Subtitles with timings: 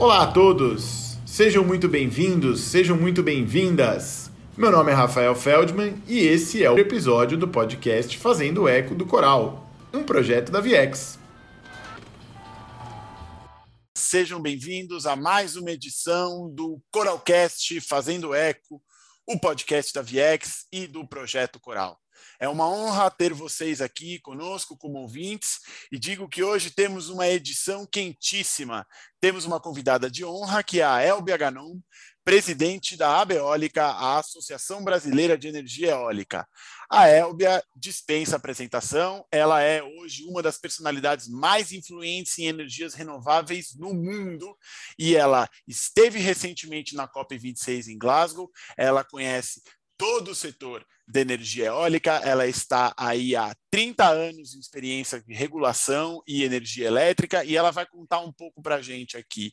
[0.00, 1.18] Olá a todos!
[1.26, 4.30] Sejam muito bem-vindos, sejam muito bem-vindas.
[4.56, 9.04] Meu nome é Rafael Feldman e esse é o episódio do podcast Fazendo Eco do
[9.04, 11.18] Coral, um projeto da Viex.
[13.94, 18.82] Sejam bem-vindos a mais uma edição do Coralcast Fazendo Eco,
[19.26, 22.00] o podcast da Viex e do Projeto Coral.
[22.38, 25.60] É uma honra ter vocês aqui conosco como ouvintes
[25.90, 28.86] e digo que hoje temos uma edição quentíssima.
[29.20, 31.78] Temos uma convidada de honra que é a Elbia Ganon,
[32.24, 36.46] presidente da Abeólica, a Associação Brasileira de Energia Eólica.
[36.88, 43.74] A Elbia dispensa apresentação, ela é hoje uma das personalidades mais influentes em energias renováveis
[43.76, 44.56] no mundo
[44.98, 49.62] e ela esteve recentemente na COP26 em Glasgow, ela conhece
[50.00, 55.34] todo o setor de energia eólica, ela está aí há 30 anos de experiência de
[55.34, 59.50] regulação e energia elétrica, e ela vai contar um pouco para a gente aqui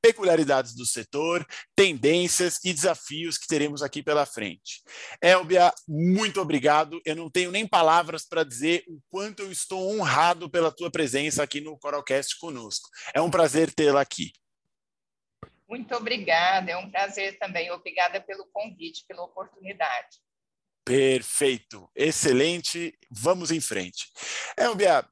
[0.00, 4.80] peculiaridades do setor, tendências e desafios que teremos aqui pela frente.
[5.20, 6.98] Elbia, muito obrigado.
[7.04, 11.42] Eu não tenho nem palavras para dizer o quanto eu estou honrado pela tua presença
[11.42, 12.88] aqui no Coralcast conosco.
[13.14, 14.32] É um prazer tê-la aqui.
[15.70, 17.70] Muito obrigada, é um prazer também.
[17.70, 20.18] Obrigada pelo convite, pela oportunidade.
[20.84, 22.92] Perfeito, excelente.
[23.08, 24.10] Vamos em frente.
[24.58, 25.08] Elbia,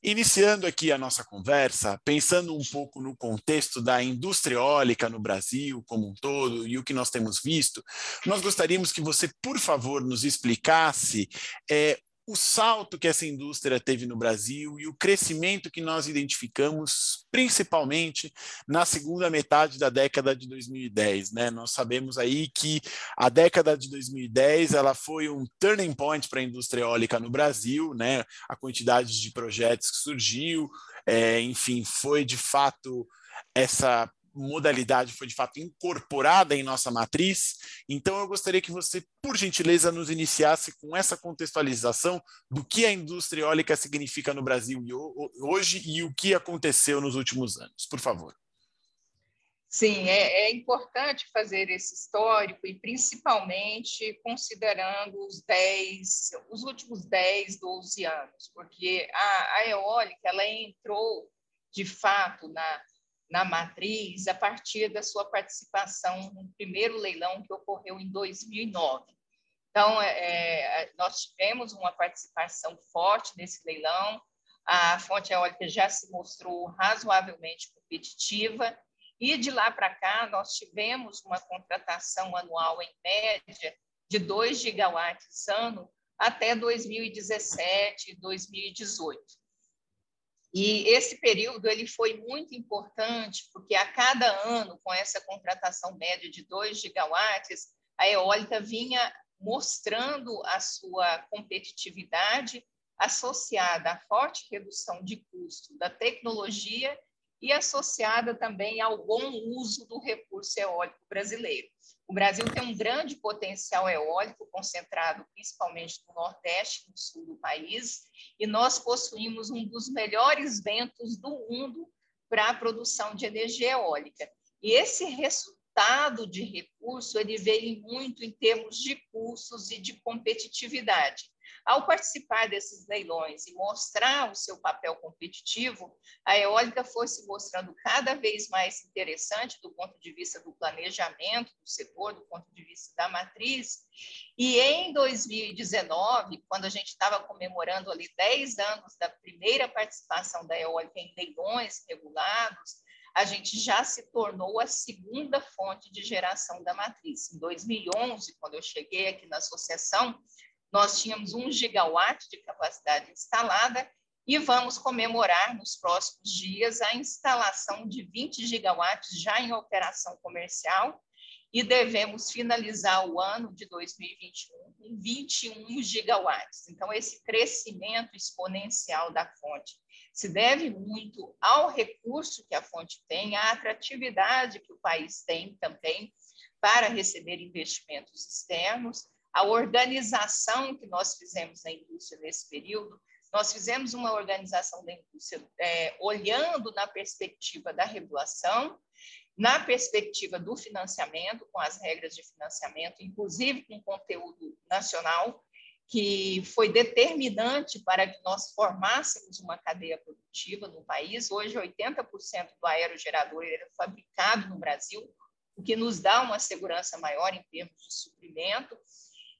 [0.00, 5.82] iniciando aqui a nossa conversa, pensando um pouco no contexto da indústria eólica no Brasil
[5.88, 7.82] como um todo e o que nós temos visto,
[8.24, 11.28] nós gostaríamos que você, por favor, nos explicasse
[11.68, 17.24] é, o salto que essa indústria teve no Brasil e o crescimento que nós identificamos,
[17.30, 18.32] principalmente
[18.66, 21.32] na segunda metade da década de 2010.
[21.32, 21.50] Né?
[21.50, 22.80] Nós sabemos aí que
[23.16, 27.94] a década de 2010 ela foi um turning point para a indústria eólica no Brasil,
[27.94, 28.24] né?
[28.48, 30.68] a quantidade de projetos que surgiu,
[31.06, 33.06] é, enfim, foi de fato
[33.54, 37.54] essa modalidade foi de fato incorporada em nossa matriz.
[37.88, 42.92] Então, eu gostaria que você, por gentileza, nos iniciasse com essa contextualização do que a
[42.92, 44.82] indústria eólica significa no Brasil
[45.42, 48.34] hoje e o que aconteceu nos últimos anos, por favor.
[49.68, 57.58] Sim, é, é importante fazer esse histórico e principalmente considerando os 10, os últimos 10,
[57.60, 61.30] 12 anos, porque a, a eólica ela entrou
[61.72, 62.82] de fato na
[63.30, 69.04] na matriz a partir da sua participação no primeiro leilão que ocorreu em 2009.
[69.70, 74.22] Então, é, é, nós tivemos uma participação forte nesse leilão,
[74.64, 78.76] a fonte eólica já se mostrou razoavelmente competitiva,
[79.20, 83.76] e de lá para cá nós tivemos uma contratação anual em média
[84.10, 89.20] de 2 gigawatts ano até 2017, 2018.
[90.54, 96.30] E esse período ele foi muito importante, porque a cada ano, com essa contratação média
[96.30, 97.68] de 2 gigawatts,
[97.98, 102.64] a eólica vinha mostrando a sua competitividade
[102.98, 106.98] associada à forte redução de custo da tecnologia
[107.42, 111.68] e associada também ao bom uso do recurso eólico brasileiro.
[112.08, 117.36] O Brasil tem um grande potencial eólico concentrado principalmente no Nordeste e no Sul do
[117.36, 118.04] país,
[118.38, 121.90] e nós possuímos um dos melhores ventos do mundo
[122.28, 124.30] para a produção de energia eólica.
[124.62, 131.30] E esse resultado de recurso ele veio muito em termos de custos e de competitividade.
[131.66, 137.74] Ao participar desses leilões e mostrar o seu papel competitivo, a eólica foi se mostrando
[137.82, 142.62] cada vez mais interessante do ponto de vista do planejamento do setor, do ponto de
[142.62, 143.80] vista da matriz.
[144.38, 150.56] E em 2019, quando a gente estava comemorando ali 10 anos da primeira participação da
[150.56, 156.74] eólica em leilões regulados, a gente já se tornou a segunda fonte de geração da
[156.74, 157.32] matriz.
[157.32, 160.22] Em 2011, quando eu cheguei aqui na associação,
[160.76, 163.90] nós tínhamos um gigawatt de capacidade instalada
[164.26, 171.02] e vamos comemorar nos próximos dias a instalação de 20 gigawatts já em operação comercial
[171.50, 176.68] e devemos finalizar o ano de 2021 com 21 gigawatts.
[176.68, 179.76] Então, esse crescimento exponencial da fonte
[180.12, 185.56] se deve muito ao recurso que a fonte tem, à atratividade que o país tem
[185.58, 186.12] também
[186.60, 192.98] para receber investimentos externos a organização que nós fizemos na indústria nesse período,
[193.30, 198.80] nós fizemos uma organização da indústria é, olhando na perspectiva da regulação,
[199.36, 205.44] na perspectiva do financiamento, com as regras de financiamento, inclusive com conteúdo nacional,
[205.86, 211.30] que foi determinante para que nós formássemos uma cadeia produtiva no país.
[211.30, 215.06] Hoje, 80% do aerogerador é fabricado no Brasil,
[215.54, 218.78] o que nos dá uma segurança maior em termos de suprimento,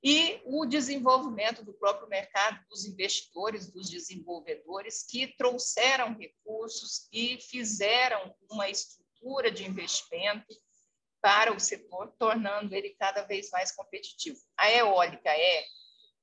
[0.03, 8.35] e o desenvolvimento do próprio mercado, dos investidores, dos desenvolvedores, que trouxeram recursos e fizeram
[8.51, 10.55] uma estrutura de investimento
[11.21, 14.39] para o setor, tornando ele cada vez mais competitivo.
[14.57, 15.65] A eólica é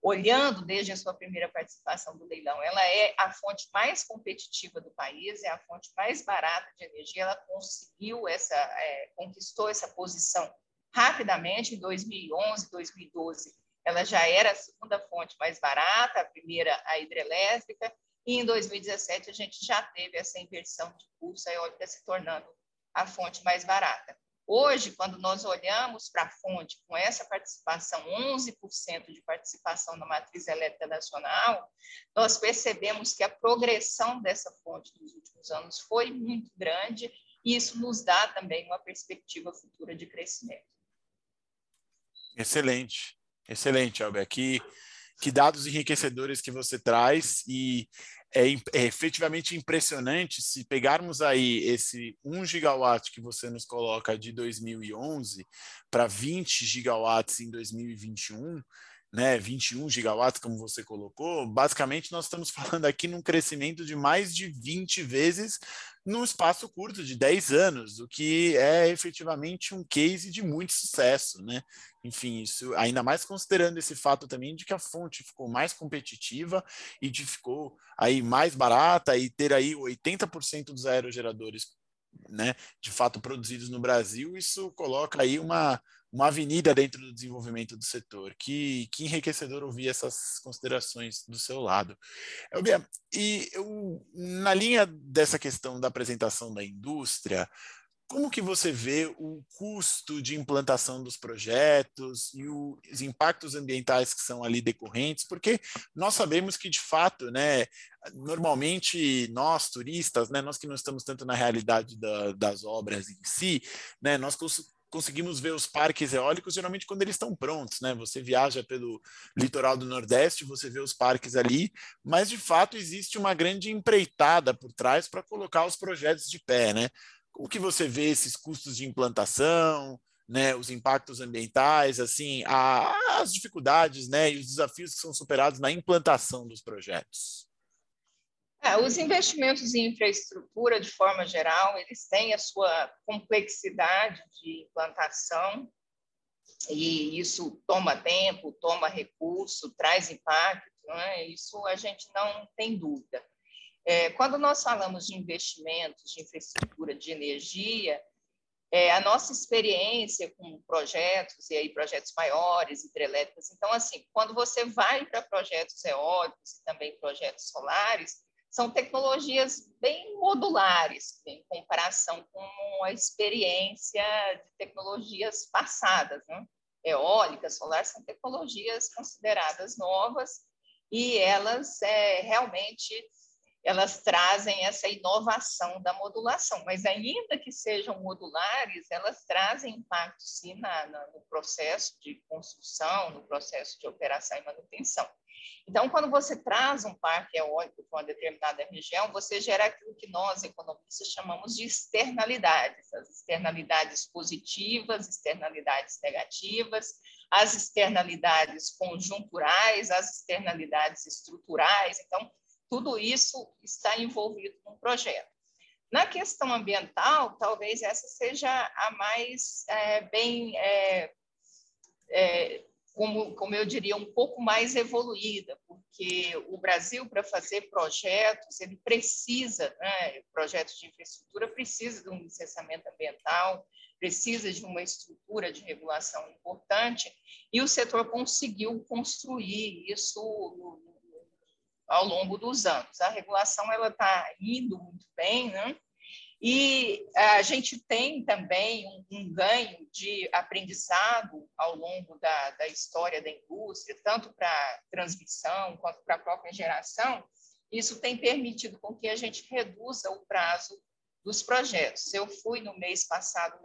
[0.04, 4.92] olhando desde a sua primeira participação do leilão, ela é a fonte mais competitiva do
[4.92, 7.24] país, é a fonte mais barata de energia.
[7.24, 10.54] Ela conseguiu essa, é, conquistou essa posição
[10.94, 13.63] rapidamente em 2011, 2012.
[13.86, 17.94] Ela já era a segunda fonte mais barata, a primeira a hidrelétrica,
[18.26, 22.48] e em 2017 a gente já teve essa inversão de curso, a eólica se tornando
[22.94, 24.18] a fonte mais barata.
[24.46, 28.04] Hoje, quando nós olhamos para a fonte com essa participação,
[28.36, 31.72] 11% de participação na matriz elétrica nacional,
[32.16, 37.12] nós percebemos que a progressão dessa fonte nos últimos anos foi muito grande
[37.44, 40.68] e isso nos dá também uma perspectiva futura de crescimento.
[42.36, 44.28] Excelente, excelente, Albert.
[44.28, 44.62] Que,
[45.22, 47.88] que dados enriquecedores que você traz e
[48.36, 54.32] é, é, efetivamente impressionante se pegarmos aí esse 1 gigawatt que você nos coloca de
[54.32, 55.46] 2011
[55.92, 58.62] para 20 gigawatts em 2021,
[59.14, 64.36] né, 21 gigawatts, como você colocou, basicamente nós estamos falando aqui num crescimento de mais
[64.36, 65.60] de 20 vezes
[66.06, 71.42] num espaço curto de 10 anos, o que é efetivamente um case de muito sucesso,
[71.42, 71.64] né?
[72.04, 76.62] Enfim, isso ainda mais considerando esse fato também de que a fonte ficou mais competitiva
[77.02, 81.68] e de ficou aí mais barata e ter aí 80% dos aerogeradores
[82.30, 85.82] né, de fato produzidos no Brasil, isso coloca aí uma,
[86.12, 88.36] uma avenida dentro do desenvolvimento do setor.
[88.38, 91.98] Que, que enriquecedor ouvir essas considerações do seu lado.
[92.52, 97.50] Elbia, e eu, na linha dessa questão da apresentação da indústria,
[98.08, 104.22] como que você vê o custo de implantação dos projetos e os impactos ambientais que
[104.22, 105.26] são ali decorrentes?
[105.28, 105.60] Porque
[105.96, 107.66] nós sabemos que, de fato, né,
[108.14, 113.20] normalmente nós, turistas, né, nós que não estamos tanto na realidade da, das obras em
[113.24, 113.62] si,
[114.02, 114.36] né, nós
[114.94, 117.96] conseguimos ver os parques eólicos geralmente quando eles estão prontos, né?
[117.96, 119.02] Você viaja pelo
[119.36, 121.72] litoral do Nordeste, você vê os parques ali,
[122.04, 126.74] mas de fato existe uma grande empreitada por trás para colocar os projetos de pé,
[126.76, 126.90] né?
[127.34, 130.00] Como que você vê esses custos de implantação,
[130.30, 135.60] né, os impactos ambientais, assim, a, as dificuldades, né, e os desafios que são superados
[135.60, 137.48] na implantação dos projetos?
[138.62, 145.70] É, os investimentos em infraestrutura, de forma geral, eles têm a sua complexidade de implantação
[146.70, 151.28] e isso toma tempo, toma recurso, traz impacto, né?
[151.28, 153.22] isso a gente não tem dúvida.
[153.86, 158.02] É, quando nós falamos de investimentos de infraestrutura de energia,
[158.72, 164.66] é, a nossa experiência com projetos, e aí projetos maiores, hidrelétricas, então, assim, quando você
[164.66, 172.84] vai para projetos eólicos e também projetos solares, são tecnologias bem modulares, em comparação com
[172.84, 174.04] a experiência
[174.36, 176.22] de tecnologias passadas.
[176.28, 176.46] Né?
[176.84, 180.42] Eólica, solar, são tecnologias consideradas novas
[180.92, 182.94] e elas é, realmente
[183.64, 190.56] elas trazem essa inovação da modulação, mas ainda que sejam modulares, elas trazem impacto sim
[190.56, 195.08] na, na, no processo de construção, no processo de operação e manutenção.
[195.68, 200.10] Então, quando você traz um parque eólico para uma determinada região, você gera aquilo que
[200.10, 206.94] nós, economistas, chamamos de externalidades, as externalidades positivas, externalidades negativas,
[207.32, 211.98] as externalidades conjunturais, as externalidades estruturais.
[212.06, 212.30] Então,
[212.74, 215.30] tudo isso está envolvido no projeto.
[215.92, 221.14] Na questão ambiental, talvez essa seja a mais é, bem, é,
[222.10, 222.66] é,
[222.96, 228.78] como, como eu diria, um pouco mais evoluída, porque o Brasil, para fazer projetos, ele
[228.78, 233.64] precisa, né, projetos de infraestrutura, precisa de um licenciamento ambiental,
[234.00, 237.14] precisa de uma estrutura de regulação importante,
[237.54, 240.20] e o setor conseguiu construir isso
[240.58, 240.93] no,
[241.94, 243.00] ao longo dos anos.
[243.02, 245.76] A regulação ela está indo muito bem, né?
[246.42, 253.22] E a gente tem também um, um, ganho de aprendizado ao longo da, da história
[253.22, 257.24] da indústria, tanto para transmissão quanto para a própria geração.
[257.72, 260.78] Isso tem permitido com que a gente reduza o prazo
[261.24, 262.14] dos projetos.
[262.14, 263.58] Eu fui no mês passado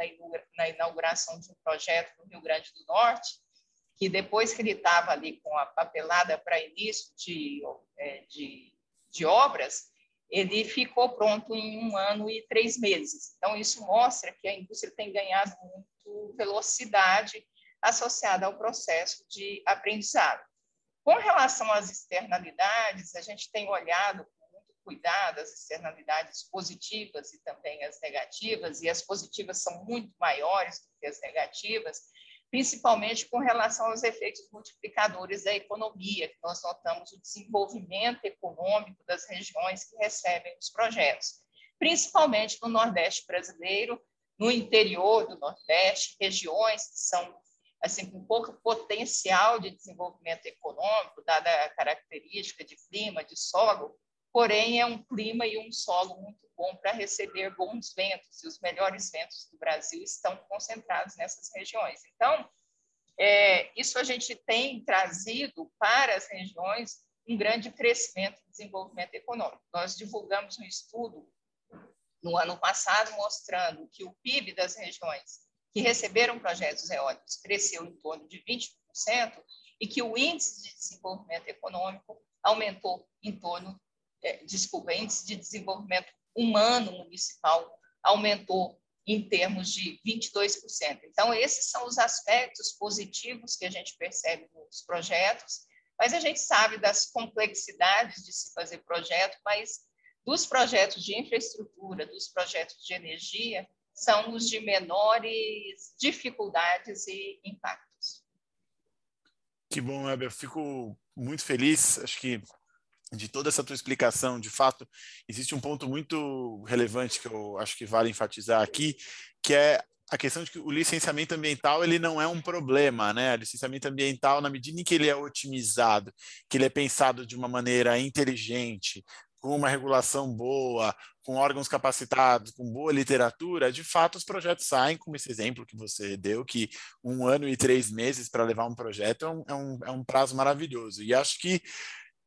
[0.57, 3.41] na inauguração de um projeto no Rio Grande do Norte,
[3.99, 7.63] que depois que ele estava ali com a papelada para início de,
[7.99, 8.73] é, de,
[9.11, 9.91] de obras,
[10.31, 13.35] ele ficou pronto em um ano e três meses.
[13.37, 17.45] Então, isso mostra que a indústria tem ganhado muito velocidade
[17.83, 20.43] associada ao processo de aprendizado.
[21.03, 27.43] Com relação às externalidades, a gente tem olhado com muito cuidado as externalidades positivas e
[27.43, 32.03] também as negativas, e as positivas são muito maiores do que as negativas,
[32.51, 39.29] principalmente com relação aos efeitos multiplicadores da economia, que nós notamos o desenvolvimento econômico das
[39.29, 41.43] regiões que recebem os projetos,
[41.79, 44.01] principalmente no Nordeste brasileiro,
[44.39, 47.39] no interior do Nordeste, regiões que são
[47.83, 53.97] assim com pouco potencial de desenvolvimento econômico, dada a característica de clima, de solo,
[54.33, 58.59] porém é um clima e um solo muito bom para receber bons ventos, e os
[58.59, 62.03] melhores ventos do Brasil estão concentrados nessas regiões.
[62.15, 62.51] Então,
[63.19, 69.63] é, isso a gente tem trazido para as regiões um grande crescimento e desenvolvimento econômico.
[69.73, 71.31] Nós divulgamos um estudo
[72.23, 77.95] no ano passado mostrando que o PIB das regiões que receberam projetos eólicos cresceu em
[77.99, 78.73] torno de 20%
[79.81, 83.79] e que o índice de desenvolvimento econômico aumentou em torno,
[84.23, 87.69] é, desculpa, índice de desenvolvimento humano municipal
[88.03, 91.01] aumentou em termos de 22%.
[91.05, 95.67] Então, esses são os aspectos positivos que a gente percebe nos projetos,
[95.99, 99.81] mas a gente sabe das complexidades de se fazer projeto, mas
[100.25, 108.23] dos projetos de infraestrutura, dos projetos de energia, são os de menores dificuldades e impactos.
[109.71, 110.31] Que bom, Weber.
[110.31, 111.99] Fico muito feliz.
[111.99, 112.43] Acho que
[113.13, 114.87] de toda essa tua explicação, de fato,
[115.29, 118.97] existe um ponto muito relevante que eu acho que vale enfatizar aqui,
[119.43, 123.35] que é a questão de que o licenciamento ambiental ele não é um problema, né?
[123.35, 126.13] O licenciamento ambiental, na medida em que ele é otimizado,
[126.49, 129.05] que ele é pensado de uma maneira inteligente,
[129.41, 134.97] com uma regulação boa, com órgãos capacitados, com boa literatura, de fato os projetos saem,
[134.97, 136.71] como esse exemplo que você deu, que
[137.05, 140.05] um ano e três meses para levar um projeto é um, é um, é um
[140.05, 141.03] prazo maravilhoso.
[141.03, 141.61] E acho que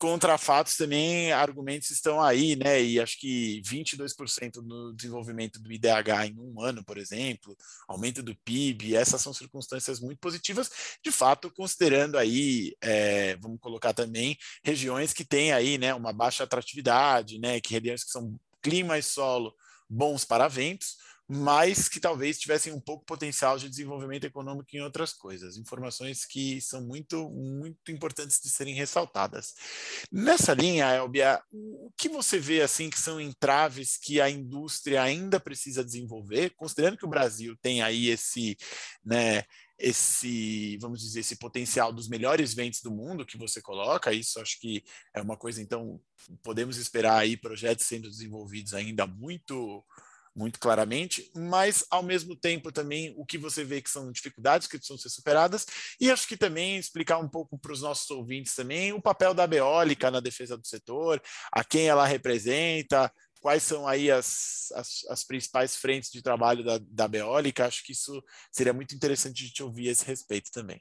[0.01, 2.81] contra fatos também argumentos estão aí, né?
[2.81, 7.55] E acho que 22% no desenvolvimento do IDH em um ano, por exemplo,
[7.88, 10.72] aumento do PIB, essas são circunstâncias muito positivas,
[11.05, 16.43] de fato, considerando aí, é, vamos colocar também regiões que têm aí, né, uma baixa
[16.43, 17.62] atratividade, né?
[17.62, 19.53] Que regiões que são clima e solo
[19.88, 20.98] bons para ventos,
[21.34, 25.56] mas que talvez tivessem um pouco potencial de desenvolvimento econômico em outras coisas.
[25.56, 29.56] Informações que são muito, muito importantes de serem ressaltadas.
[30.12, 35.40] Nessa linha, Elbia, o que você vê assim que são entraves que a indústria ainda
[35.40, 38.58] precisa desenvolver, considerando que o Brasil tem aí esse,
[39.02, 39.46] né,
[39.80, 44.60] esse, vamos dizer, esse potencial dos melhores ventos do mundo que você coloca, isso acho
[44.60, 44.84] que
[45.14, 45.98] é uma coisa, então,
[46.44, 49.82] podemos esperar aí projetos sendo desenvolvidos ainda muito
[50.36, 54.78] muito claramente, mas ao mesmo tempo também o que você vê que são dificuldades que
[54.78, 55.66] precisam ser superadas,
[56.00, 59.46] e acho que também explicar um pouco para os nossos ouvintes também o papel da
[59.46, 61.22] beólica na defesa do setor,
[61.52, 63.12] a quem ela representa,
[63.42, 67.92] quais são aí as, as, as principais frentes de trabalho da, da beólica, acho que
[67.92, 70.80] isso seria muito interessante de te ouvir a esse respeito também.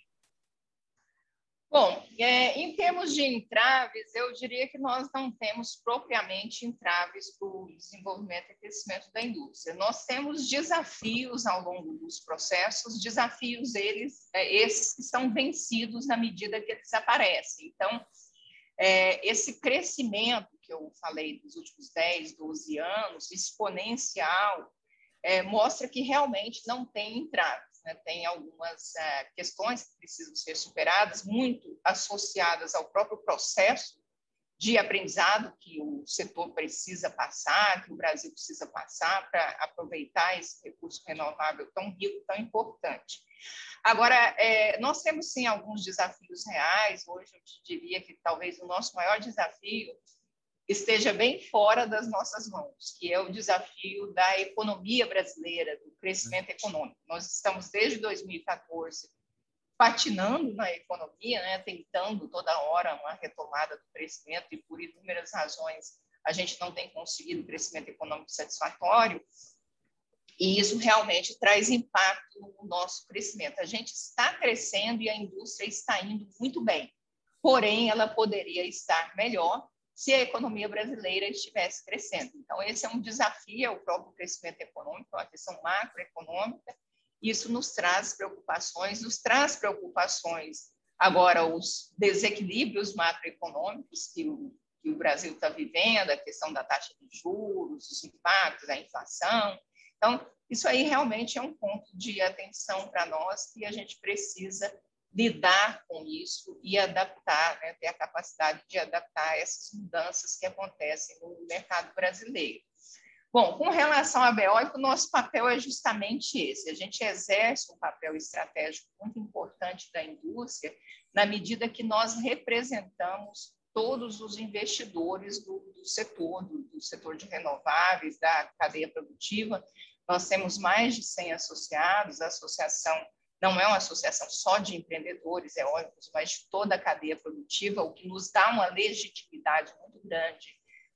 [1.73, 7.47] Bom, é, em termos de entraves, eu diria que nós não temos propriamente entraves para
[7.47, 9.77] o desenvolvimento e crescimento da indústria.
[9.77, 16.17] Nós temos desafios ao longo dos processos, desafios eles, é, esses que são vencidos na
[16.17, 17.69] medida que eles aparecem.
[17.69, 18.05] Então,
[18.77, 24.75] é, esse crescimento que eu falei dos últimos 10, 12 anos, exponencial,
[25.23, 30.55] é, mostra que realmente não tem entrave né, tem algumas é, questões que precisam ser
[30.57, 34.01] superadas, muito associadas ao próprio processo
[34.61, 40.63] de aprendizado que o setor precisa passar, que o Brasil precisa passar para aproveitar esse
[40.63, 43.23] recurso renovável tão rico, tão importante.
[43.83, 47.09] Agora, é, nós temos sim alguns desafios reais.
[47.09, 49.95] Hoje eu te diria que talvez o nosso maior desafio
[50.71, 56.51] esteja bem fora das nossas mãos, que é o desafio da economia brasileira, do crescimento
[56.51, 56.97] econômico.
[57.09, 59.11] Nós estamos desde 2014
[59.77, 65.99] patinando na economia, né, tentando toda hora uma retomada do crescimento e por inúmeras razões
[66.25, 69.25] a gente não tem conseguido crescimento econômico satisfatório.
[70.39, 73.59] E isso realmente traz impacto no nosso crescimento.
[73.59, 76.93] A gente está crescendo e a indústria está indo muito bem.
[77.43, 79.67] Porém, ela poderia estar melhor
[80.01, 82.33] se a economia brasileira estivesse crescendo.
[82.35, 86.75] Então, esse é um desafio, o próprio crescimento econômico, a questão macroeconômica.
[87.23, 94.97] Isso nos traz preocupações, nos traz preocupações Agora, os desequilíbrios macroeconômicos que o, que o
[94.97, 99.59] Brasil está vivendo, a questão da taxa de juros, os impactos da inflação.
[99.97, 104.71] Então, isso aí realmente é um ponto de atenção para nós e a gente precisa
[105.13, 111.19] lidar com isso e adaptar, né, ter a capacidade de adaptar essas mudanças que acontecem
[111.21, 112.61] no mercado brasileiro.
[113.33, 116.69] Bom, com relação à BEOIC, o nosso papel é justamente esse.
[116.69, 120.75] A gente exerce um papel estratégico muito importante da indústria,
[121.15, 127.27] na medida que nós representamos todos os investidores do, do setor, do, do, setor de
[127.27, 129.65] renováveis, da cadeia produtiva.
[130.09, 132.97] Nós temos mais de 100 associados, a associação
[133.41, 137.93] não é uma associação só de empreendedores eólicos, mas de toda a cadeia produtiva, o
[137.93, 140.49] que nos dá uma legitimidade muito grande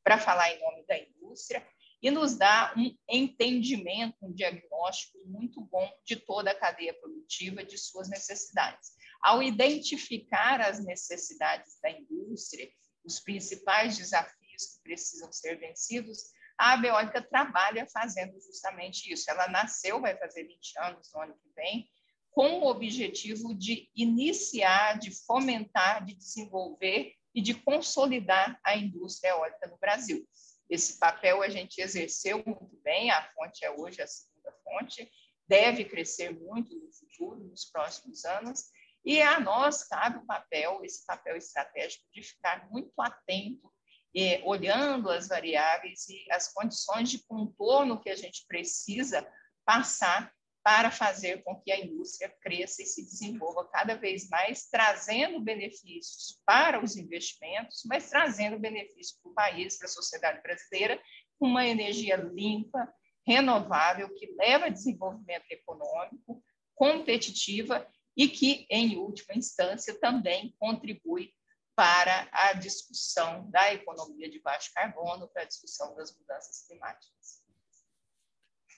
[0.03, 1.67] para falar em nome da indústria
[2.03, 7.79] e nos dá um entendimento, um diagnóstico muito bom de toda a cadeia produtiva, de
[7.79, 8.93] suas necessidades.
[9.23, 12.71] Ao identificar as necessidades da indústria,
[13.03, 16.25] os principais desafios que precisam ser vencidos,
[16.59, 19.31] a Abeólica trabalha fazendo justamente isso.
[19.31, 21.89] Ela nasceu, vai fazer 20 anos no ano que vem,
[22.35, 29.69] com o objetivo de iniciar, de fomentar, de desenvolver e de consolidar a indústria eólica
[29.69, 30.29] no Brasil.
[30.69, 35.09] Esse papel a gente exerceu muito bem, a fonte é hoje a segunda fonte,
[35.47, 38.64] deve crescer muito no futuro, nos próximos anos,
[39.05, 43.73] e a nós cabe o papel, esse papel estratégico, de ficar muito atento,
[44.17, 49.25] eh, olhando as variáveis e as condições de contorno que a gente precisa
[49.64, 50.33] passar
[50.64, 56.40] para fazer com que a indústria cresça e se desenvolva cada vez mais, trazendo benefícios
[56.47, 60.99] para os investimentos, mas trazendo benefícios para o país, para a sociedade brasileira,
[61.38, 62.90] com uma energia limpa,
[63.26, 66.42] renovável, que leva a desenvolvimento econômico,
[66.75, 71.30] competitiva e que, em última instância, também contribui
[71.76, 77.44] para a discussão da economia de baixo carbono, para a discussão das mudanças climáticas.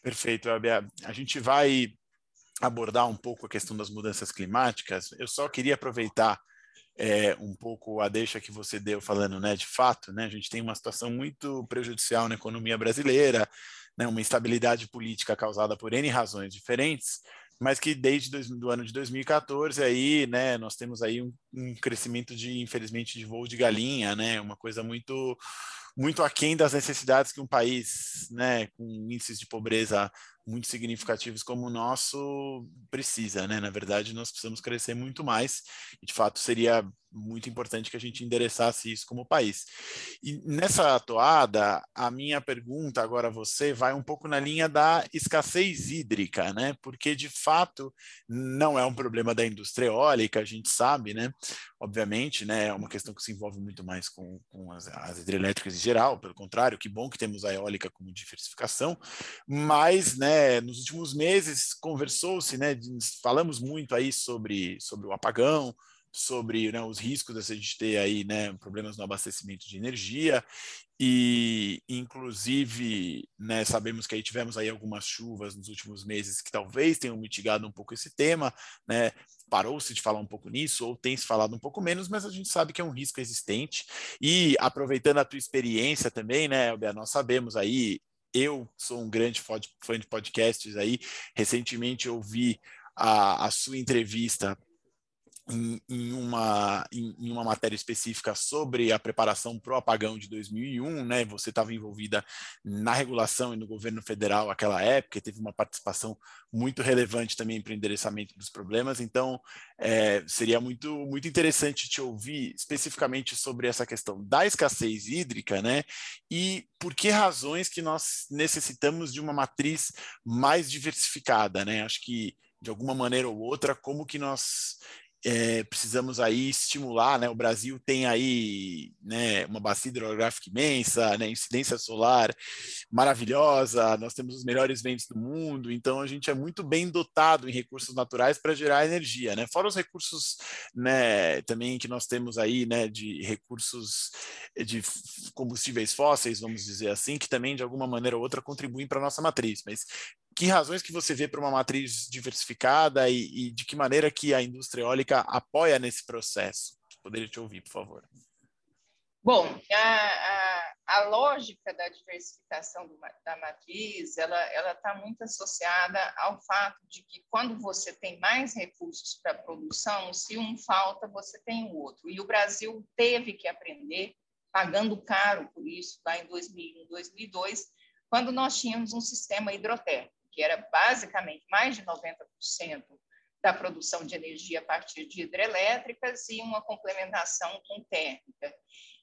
[0.03, 0.49] Perfeito.
[1.05, 1.93] A gente vai
[2.61, 5.13] abordar um pouco a questão das mudanças climáticas.
[5.19, 6.41] Eu só queria aproveitar
[6.99, 10.49] é, um pouco a deixa que você deu falando, né, de fato, né, a gente
[10.49, 13.49] tem uma situação muito prejudicial na economia brasileira,
[13.99, 17.21] né, uma instabilidade política causada por N razões diferentes,
[17.61, 21.75] mas que desde dois, do ano de 2014 aí, né, nós temos aí um, um
[21.75, 25.37] crescimento de, infelizmente, de voo de galinha, né, uma coisa muito
[25.97, 30.11] muito aquém das necessidades que um país né, com índices de pobreza
[30.47, 33.59] muito significativos como o nosso precisa, né?
[33.59, 35.63] Na verdade, nós precisamos crescer muito mais
[36.01, 39.65] e, de fato, seria muito importante que a gente endereçasse isso como país.
[40.23, 45.05] E nessa toada, a minha pergunta agora a você vai um pouco na linha da
[45.13, 46.77] escassez hídrica, né?
[46.83, 47.93] Porque de fato
[48.29, 51.33] não é um problema da indústria eólica, a gente sabe, né?
[51.81, 52.67] Obviamente, né?
[52.67, 56.19] É uma questão que se envolve muito mais com, com as, as hidrelétricas geral.
[56.19, 58.97] Pelo contrário, que bom que temos a eólica como diversificação,
[59.47, 60.61] mas, né?
[60.61, 62.79] Nos últimos meses conversou-se, né?
[63.23, 65.75] Falamos muito aí sobre sobre o apagão
[66.17, 70.43] sobre né, os riscos de a gente ter aí né, problemas no abastecimento de energia
[70.99, 76.99] e inclusive né, sabemos que aí tivemos aí algumas chuvas nos últimos meses que talvez
[76.99, 78.53] tenham mitigado um pouco esse tema,
[78.89, 79.13] né?
[79.51, 82.31] Parou-se de falar um pouco nisso ou tem se falado um pouco menos, mas a
[82.31, 83.85] gente sabe que é um risco existente
[84.21, 88.01] e aproveitando a tua experiência também, né, Elbia, nós sabemos aí
[88.33, 90.99] eu sou um grande fã de podcasts aí.
[91.35, 92.61] Recentemente ouvi
[92.95, 94.59] a, a sua entrevista
[95.49, 101.25] em, uma, em, uma matéria específica sobre a preparação para o apagão de 2001, né?
[101.27, 102.25] Você estava envolvida
[102.65, 106.19] na regulação e no governo federal naquela época, teve uma participação
[106.53, 109.01] muito relevante também para o endereçamento dos problemas.
[109.01, 109.41] Então,
[109.79, 115.85] é, seria muito, muito interessante te ouvir especificamente sobre essa questão da escassez hídrica, né?
[116.29, 119.93] E por que razões que nós necessitamos de uma matriz
[120.25, 121.83] mais diversificada, né?
[121.85, 124.79] Acho que de alguma maneira ou outra, como que nós
[125.29, 127.29] é, precisamos aí estimular, né?
[127.29, 132.33] O Brasil tem aí né, uma bacia hidrográfica imensa, né, incidência solar
[132.89, 137.49] maravilhosa, nós temos os melhores ventos do mundo, então a gente é muito bem dotado
[137.49, 139.49] em recursos naturais para gerar energia, né?
[139.53, 140.37] Fora os recursos,
[140.73, 144.13] né, também que nós temos aí, né, de recursos
[144.65, 144.81] de
[145.35, 149.03] combustíveis fósseis, vamos dizer assim, que também de alguma maneira ou outra contribuem para a
[149.03, 149.85] nossa matriz, mas
[150.37, 154.35] que razões que você vê para uma matriz diversificada e, e, de que maneira que
[154.35, 156.77] a indústria eólica apoia nesse processo?
[157.03, 158.09] Poderia te ouvir, por favor.
[159.25, 166.41] Bom, a, a, a lógica da diversificação do, da matriz, ela está muito associada ao
[166.43, 171.65] fato de que quando você tem mais recursos para produção, se um falta, você tem
[171.65, 172.11] o outro.
[172.11, 174.15] E o Brasil teve que aprender,
[174.53, 177.67] pagando caro por isso, lá em 2001, 2002,
[178.11, 182.85] quando nós tínhamos um sistema hidrotérmico, que era basicamente mais de 90%
[183.43, 188.55] da produção de energia a partir de hidrelétricas e uma complementação com térmica.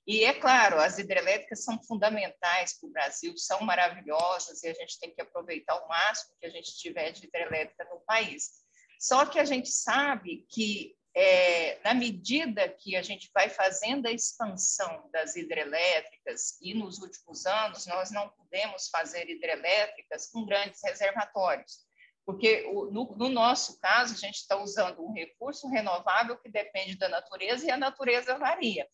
[0.06, 5.00] E é claro, as hidrelétricas são fundamentais para o Brasil, são maravilhosas e a gente
[5.00, 8.52] tem que aproveitar o máximo que a gente tiver de hidrelétrica no país.
[9.00, 14.12] Só que a gente sabe que, é, na medida que a gente vai fazendo a
[14.12, 21.86] expansão das hidrelétricas, e nos últimos anos nós não podemos fazer hidrelétricas com grandes reservatórios,
[22.26, 27.10] porque no, no nosso caso a gente está usando um recurso renovável que depende da
[27.10, 28.88] natureza e a natureza varia.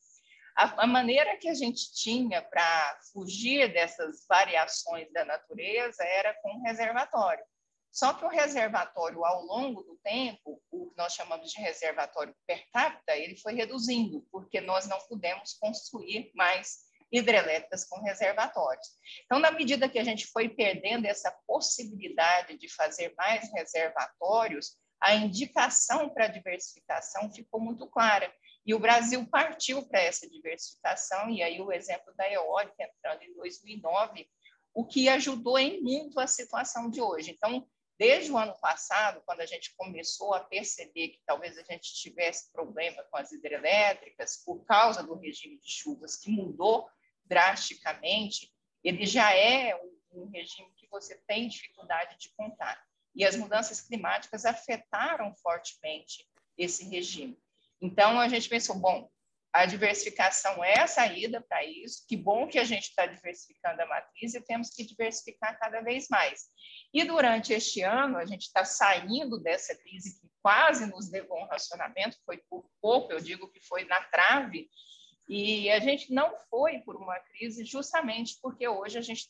[0.58, 6.62] A, a maneira que a gente tinha para fugir dessas variações da natureza era com
[6.63, 7.43] reservatório.
[7.91, 12.69] Só que o reservatório, ao longo do tempo, o que nós chamamos de reservatório per
[12.71, 18.88] capita, ele foi reduzindo, porque nós não pudemos construir mais hidrelétricas com reservatórios.
[19.25, 25.15] Então, na medida que a gente foi perdendo essa possibilidade de fazer mais reservatórios, a
[25.15, 28.32] indicação para a diversificação ficou muito clara.
[28.65, 33.34] E o Brasil partiu para essa diversificação, e aí o exemplo da eólica entrando em
[33.34, 34.30] 2009,
[34.73, 37.32] o que ajudou em muito a situação de hoje.
[37.32, 37.67] Então,
[38.00, 42.50] desde o ano passado, quando a gente começou a perceber que talvez a gente tivesse
[42.50, 46.90] problema com as hidrelétricas por causa do regime de chuvas que mudou
[47.26, 48.50] drasticamente,
[48.82, 49.76] ele já é
[50.14, 52.82] um, regime que você tem dificuldade de contar.
[53.14, 56.26] E as mudanças climáticas afetaram fortemente
[56.58, 57.38] esse regime.
[57.82, 59.12] Então, a gente pensou, bom,
[59.52, 63.86] a diversificação é a saída para isso, que bom que a gente está diversificando a
[63.88, 66.46] matriz e temos que diversificar cada vez mais.
[66.94, 71.48] E durante este ano, a gente está saindo dessa crise que quase nos levou um
[71.48, 74.70] racionamento, foi por pouco, eu digo que foi na trave,
[75.28, 79.30] e a gente não foi por uma crise justamente porque hoje a gente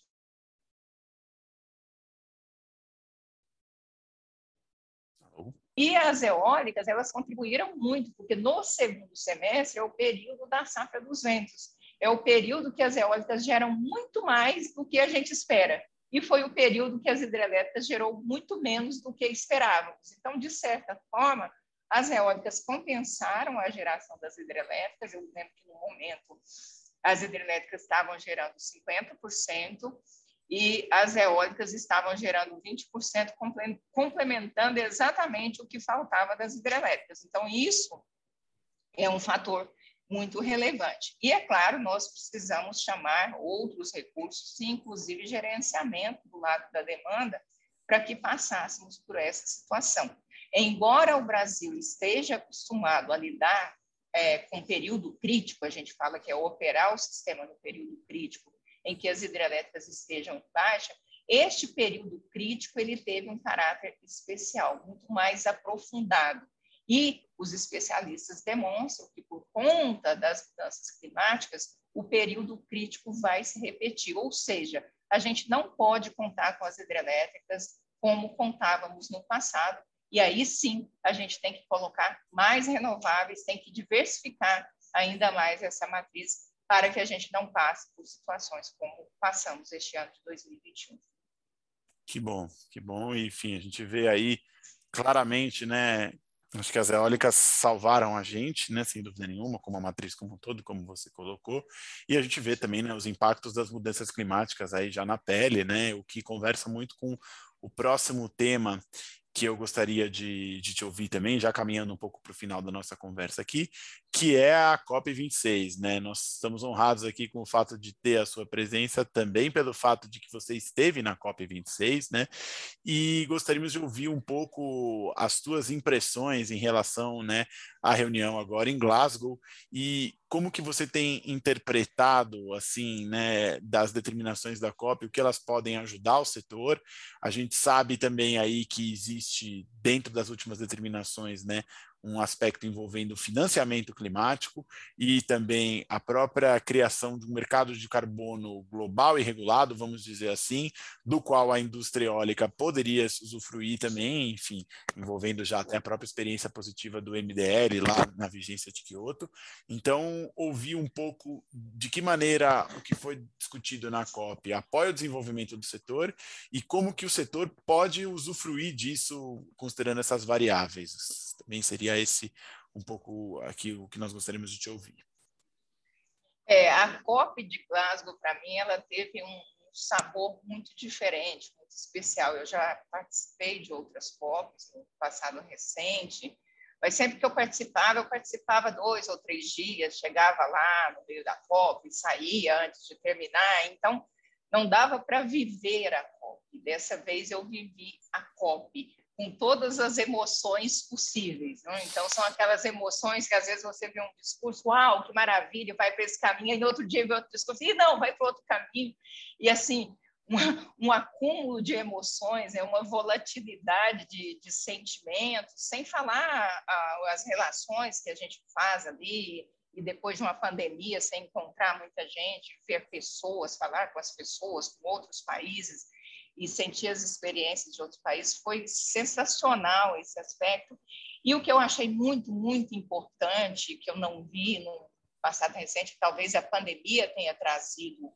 [5.79, 10.99] E as eólicas, elas contribuíram muito, porque no segundo semestre é o período da safra
[10.99, 11.69] dos ventos.
[12.01, 15.81] É o período que as eólicas geram muito mais do que a gente espera.
[16.11, 20.11] E foi o período que as hidrelétricas gerou muito menos do que esperávamos.
[20.19, 21.49] Então, de certa forma,
[21.89, 25.13] as eólicas compensaram a geração das hidrelétricas.
[25.13, 26.41] Eu lembro que, no momento,
[27.01, 29.97] as hidrelétricas estavam gerando 50%,
[30.49, 33.33] e as eólicas estavam gerando 20%,
[33.91, 37.23] complementando exatamente o que faltava das hidrelétricas.
[37.23, 38.03] Então, isso
[38.97, 39.71] é um fator
[40.09, 41.15] muito relevante.
[41.21, 47.39] E, é claro, nós precisamos chamar outros recursos, inclusive gerenciamento do lado da demanda,
[47.85, 50.09] para que passássemos por essa situação.
[50.53, 53.77] Embora o Brasil esteja acostumado a lidar
[54.13, 58.51] é, com período crítico, a gente fala que é operar o sistema no período crítico,
[58.85, 60.93] em que as hidrelétricas estejam baixa,
[61.27, 66.45] este período crítico ele teve um caráter especial, muito mais aprofundado.
[66.87, 73.59] E os especialistas demonstram que, por conta das mudanças climáticas, o período crítico vai se
[73.59, 79.83] repetir, ou seja, a gente não pode contar com as hidrelétricas como contávamos no passado,
[80.11, 85.61] e aí sim a gente tem que colocar mais renováveis, tem que diversificar ainda mais
[85.61, 90.19] essa matriz para que a gente não passe por situações como passamos este ano de
[90.23, 90.99] 2021.
[92.05, 93.15] Que bom, que bom.
[93.15, 94.39] Enfim, a gente vê aí
[94.91, 96.13] claramente, né?
[96.55, 100.35] Acho que as eólicas salvaram a gente, né, sem dúvida nenhuma, como a matriz como
[100.35, 101.63] um todo, como você colocou.
[102.07, 105.63] E a gente vê também né, os impactos das mudanças climáticas aí já na pele,
[105.63, 107.15] né, o que conversa muito com
[107.61, 108.83] o próximo tema
[109.33, 112.61] que eu gostaria de, de te ouvir também, já caminhando um pouco para o final
[112.61, 113.69] da nossa conversa aqui,
[114.11, 115.99] que é a COP26, né?
[115.99, 120.09] Nós estamos honrados aqui com o fato de ter a sua presença, também pelo fato
[120.09, 122.27] de que você esteve na COP26, né?
[122.83, 127.45] E gostaríamos de ouvir um pouco as tuas impressões em relação, né,
[127.81, 129.39] à reunião agora em Glasgow
[129.71, 135.39] e como que você tem interpretado, assim, né, das determinações da COP, o que elas
[135.39, 136.79] podem ajudar o setor?
[137.21, 139.18] A gente sabe também aí que existe
[139.81, 141.63] dentro das últimas determinações, né,
[142.03, 144.65] um aspecto envolvendo financiamento climático
[144.97, 150.29] e também a própria criação de um mercado de carbono global e regulado, vamos dizer
[150.29, 150.71] assim,
[151.05, 156.49] do qual a indústria eólica poderia usufruir também, enfim, envolvendo já até a própria experiência
[156.49, 159.29] positiva do MDL lá na vigência de Kyoto.
[159.67, 164.93] Então, ouvi um pouco de que maneira o que foi discutido na COP apoia o
[164.93, 166.13] desenvolvimento do setor
[166.51, 171.28] e como que o setor pode usufruir disso considerando essas variáveis.
[171.43, 172.33] Também seria esse
[172.75, 175.05] um pouco aqui o que nós gostaríamos de te ouvir.
[176.47, 179.41] É, a COP de Glasgow, para mim, ela teve um
[179.73, 182.35] sabor muito diferente, muito especial.
[182.35, 186.37] Eu já participei de outras COPs no passado recente,
[186.81, 191.23] mas sempre que eu participava, eu participava dois ou três dias, chegava lá no meio
[191.23, 194.05] da COP saía antes de terminar, então
[194.51, 196.41] não dava para viver a COP.
[196.63, 201.61] Dessa vez eu vivi a COP com todas as emoções possíveis.
[201.65, 201.77] Não?
[201.79, 205.91] Então, são aquelas emoções que às vezes você vê um discurso, uau, que maravilha, vai
[205.91, 208.95] para esse caminho, e outro dia vê outro discurso, e não, vai para outro caminho.
[209.37, 209.93] E assim,
[210.81, 216.63] um, acúmulo de emoções, é uma volatilidade de, de sentimentos, sem falar
[217.09, 222.07] as relações que a gente faz ali, e depois de uma pandemia, sem encontrar muita
[222.07, 225.87] gente, ver pessoas, falar com as pessoas, com outros países,
[226.39, 230.79] e sentir as experiências de outros países, foi sensacional esse aspecto.
[231.23, 234.89] E o que eu achei muito, muito importante, que eu não vi no
[235.21, 238.13] passado recente, talvez a pandemia tenha trazido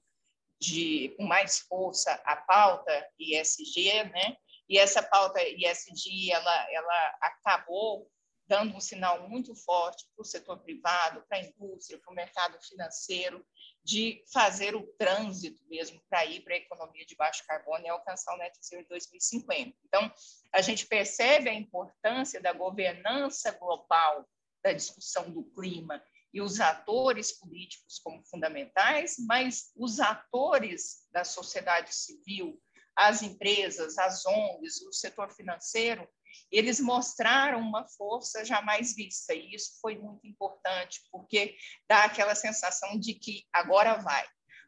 [0.62, 4.38] de, com mais força a pauta ISG, né?
[4.69, 8.09] E essa pauta ISG, ela, ela acabou
[8.47, 12.62] dando um sinal muito forte para o setor privado, para a indústria, para o mercado
[12.62, 13.45] financeiro,
[13.84, 18.34] de fazer o trânsito mesmo para ir para a economia de baixo carbono e alcançar
[18.34, 19.75] o net zero em 2050.
[19.86, 20.13] Então,
[20.53, 24.27] a gente percebe a importância da governança global
[24.63, 26.01] da discussão do clima
[26.34, 32.60] e os atores políticos como fundamentais, mas os atores da sociedade civil,
[32.95, 36.08] as empresas, as ONGs, o setor financeiro,
[36.52, 41.56] eles mostraram uma força jamais vista, e isso foi muito importante, porque
[41.88, 44.26] dá aquela sensação de que agora vai.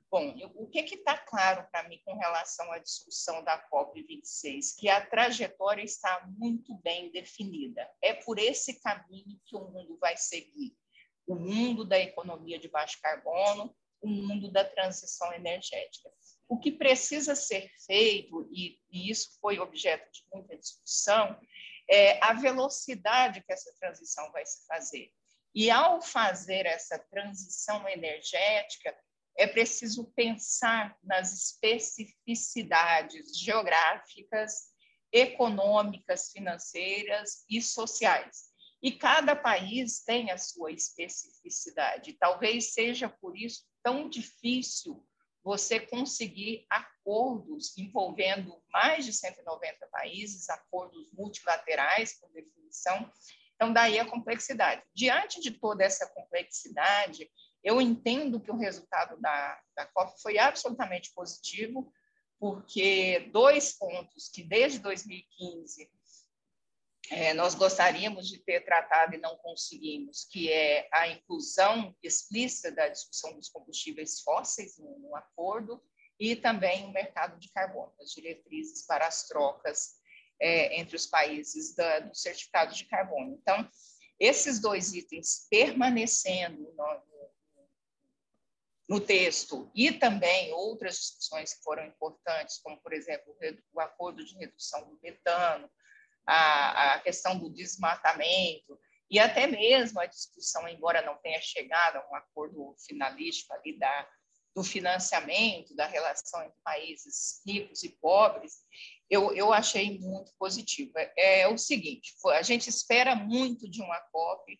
[0.10, 4.76] Bom, o que está claro para mim com relação à discussão da COP26?
[4.78, 7.86] Que a trajetória está muito bem definida.
[8.02, 10.74] É por esse caminho que o mundo vai seguir.
[11.28, 16.10] O mundo da economia de baixo carbono, o mundo da transição energética.
[16.48, 21.38] O que precisa ser feito, e, e isso foi objeto de muita discussão,
[21.90, 25.12] é a velocidade que essa transição vai se fazer.
[25.54, 28.96] E ao fazer essa transição energética,
[29.38, 34.74] é preciso pensar nas especificidades geográficas,
[35.12, 38.46] econômicas, financeiras e sociais.
[38.82, 42.14] E cada país tem a sua especificidade.
[42.14, 45.06] Talvez seja por isso tão difícil
[45.46, 53.08] você conseguir acordos envolvendo mais de 190 países, acordos multilaterais, por definição.
[53.54, 54.82] Então, daí a complexidade.
[54.92, 57.30] Diante de toda essa complexidade,
[57.64, 61.94] eu entendo que o resultado da, da COP foi absolutamente positivo,
[62.40, 65.92] porque dois pontos que desde 2015
[67.12, 72.88] é, nós gostaríamos de ter tratado e não conseguimos, que é a inclusão explícita da
[72.88, 75.82] discussão dos combustíveis fósseis no, no acordo
[76.20, 79.96] e também o mercado de carbono, as diretrizes para as trocas
[80.40, 83.38] é, entre os países da, do certificado de carbono.
[83.42, 83.70] Então,
[84.20, 87.02] esses dois itens permanecendo no,
[88.88, 93.36] no texto e também outras discussões que foram importantes, como, por exemplo,
[93.74, 95.70] o acordo de redução do metano,
[96.26, 102.12] a, a questão do desmatamento e até mesmo a discussão, embora não tenha chegado a
[102.12, 104.10] um acordo finalístico ali da,
[104.56, 108.54] do financiamento, da relação entre países ricos e pobres,
[109.10, 110.92] eu, eu achei muito positivo.
[110.96, 114.60] É, é o seguinte, a gente espera muito de uma COP,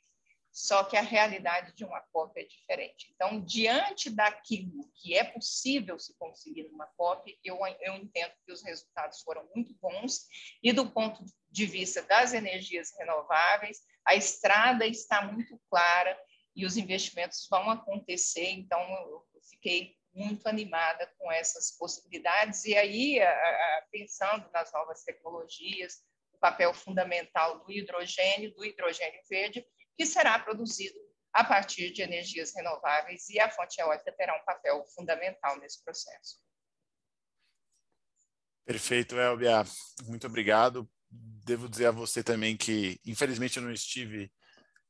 [0.56, 3.12] só que a realidade de uma COP é diferente.
[3.14, 8.64] Então, diante daquilo que é possível se conseguir numa COP, eu, eu entendo que os
[8.64, 10.26] resultados foram muito bons,
[10.64, 16.18] e do ponto de vista das energias renováveis, a estrada está muito clara
[16.56, 23.20] e os investimentos vão acontecer, então eu fiquei muito animada com essas possibilidades, e aí,
[23.92, 25.96] pensando nas novas tecnologias,
[26.32, 29.66] o papel fundamental do hidrogênio, do hidrogênio verde,
[29.98, 30.98] que será produzido
[31.34, 36.40] a partir de energias renováveis e a fonte eólica terá um papel fundamental nesse processo.
[38.66, 39.64] Perfeito, Elbia.
[40.06, 40.90] Muito obrigado.
[41.10, 44.32] Devo dizer a você também que, infelizmente, eu não estive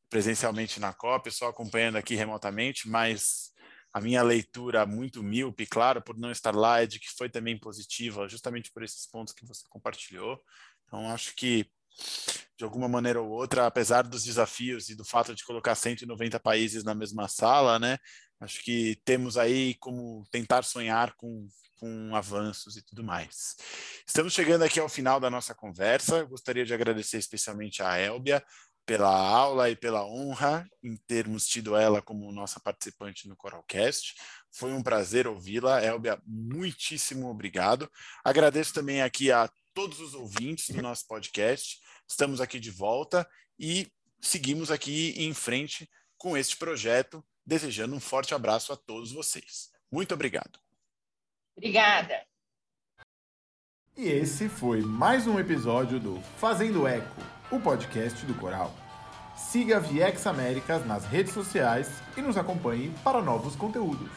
[0.10, 3.52] presencialmente na COP, só acompanhando aqui remotamente, mas
[3.92, 7.58] a minha leitura muito míope, claro, por não estar lá, é de que foi também
[7.58, 10.42] positiva, justamente por esses pontos que você compartilhou.
[10.86, 11.70] Então, acho que,
[12.58, 16.84] de alguma maneira ou outra, apesar dos desafios e do fato de colocar 190 países
[16.84, 17.98] na mesma sala, né,
[18.40, 21.48] acho que temos aí como tentar sonhar com,
[21.80, 23.56] com avanços e tudo mais.
[24.08, 26.24] Estamos chegando aqui ao final da nossa conversa.
[26.24, 28.44] gostaria de agradecer especialmente a Elbia
[28.86, 34.14] pela aula e pela honra em termos tido ela como nossa participante no Coralcast.
[34.52, 35.84] Foi um prazer ouvi-la.
[35.84, 37.90] Elbia, muitíssimo obrigado.
[38.24, 41.80] Agradeço também aqui a todos os ouvintes do nosso podcast.
[42.08, 43.28] Estamos aqui de volta
[43.60, 43.92] e
[44.22, 49.72] seguimos aqui em frente com este projeto, desejando um forte abraço a todos vocês.
[49.92, 50.60] Muito obrigado.
[51.56, 52.26] Obrigada.
[53.98, 58.74] E esse foi mais um episódio do Fazendo Eco o podcast do Coral.
[59.38, 64.10] Siga a Viex Américas nas redes sociais e nos acompanhe para novos conteúdos.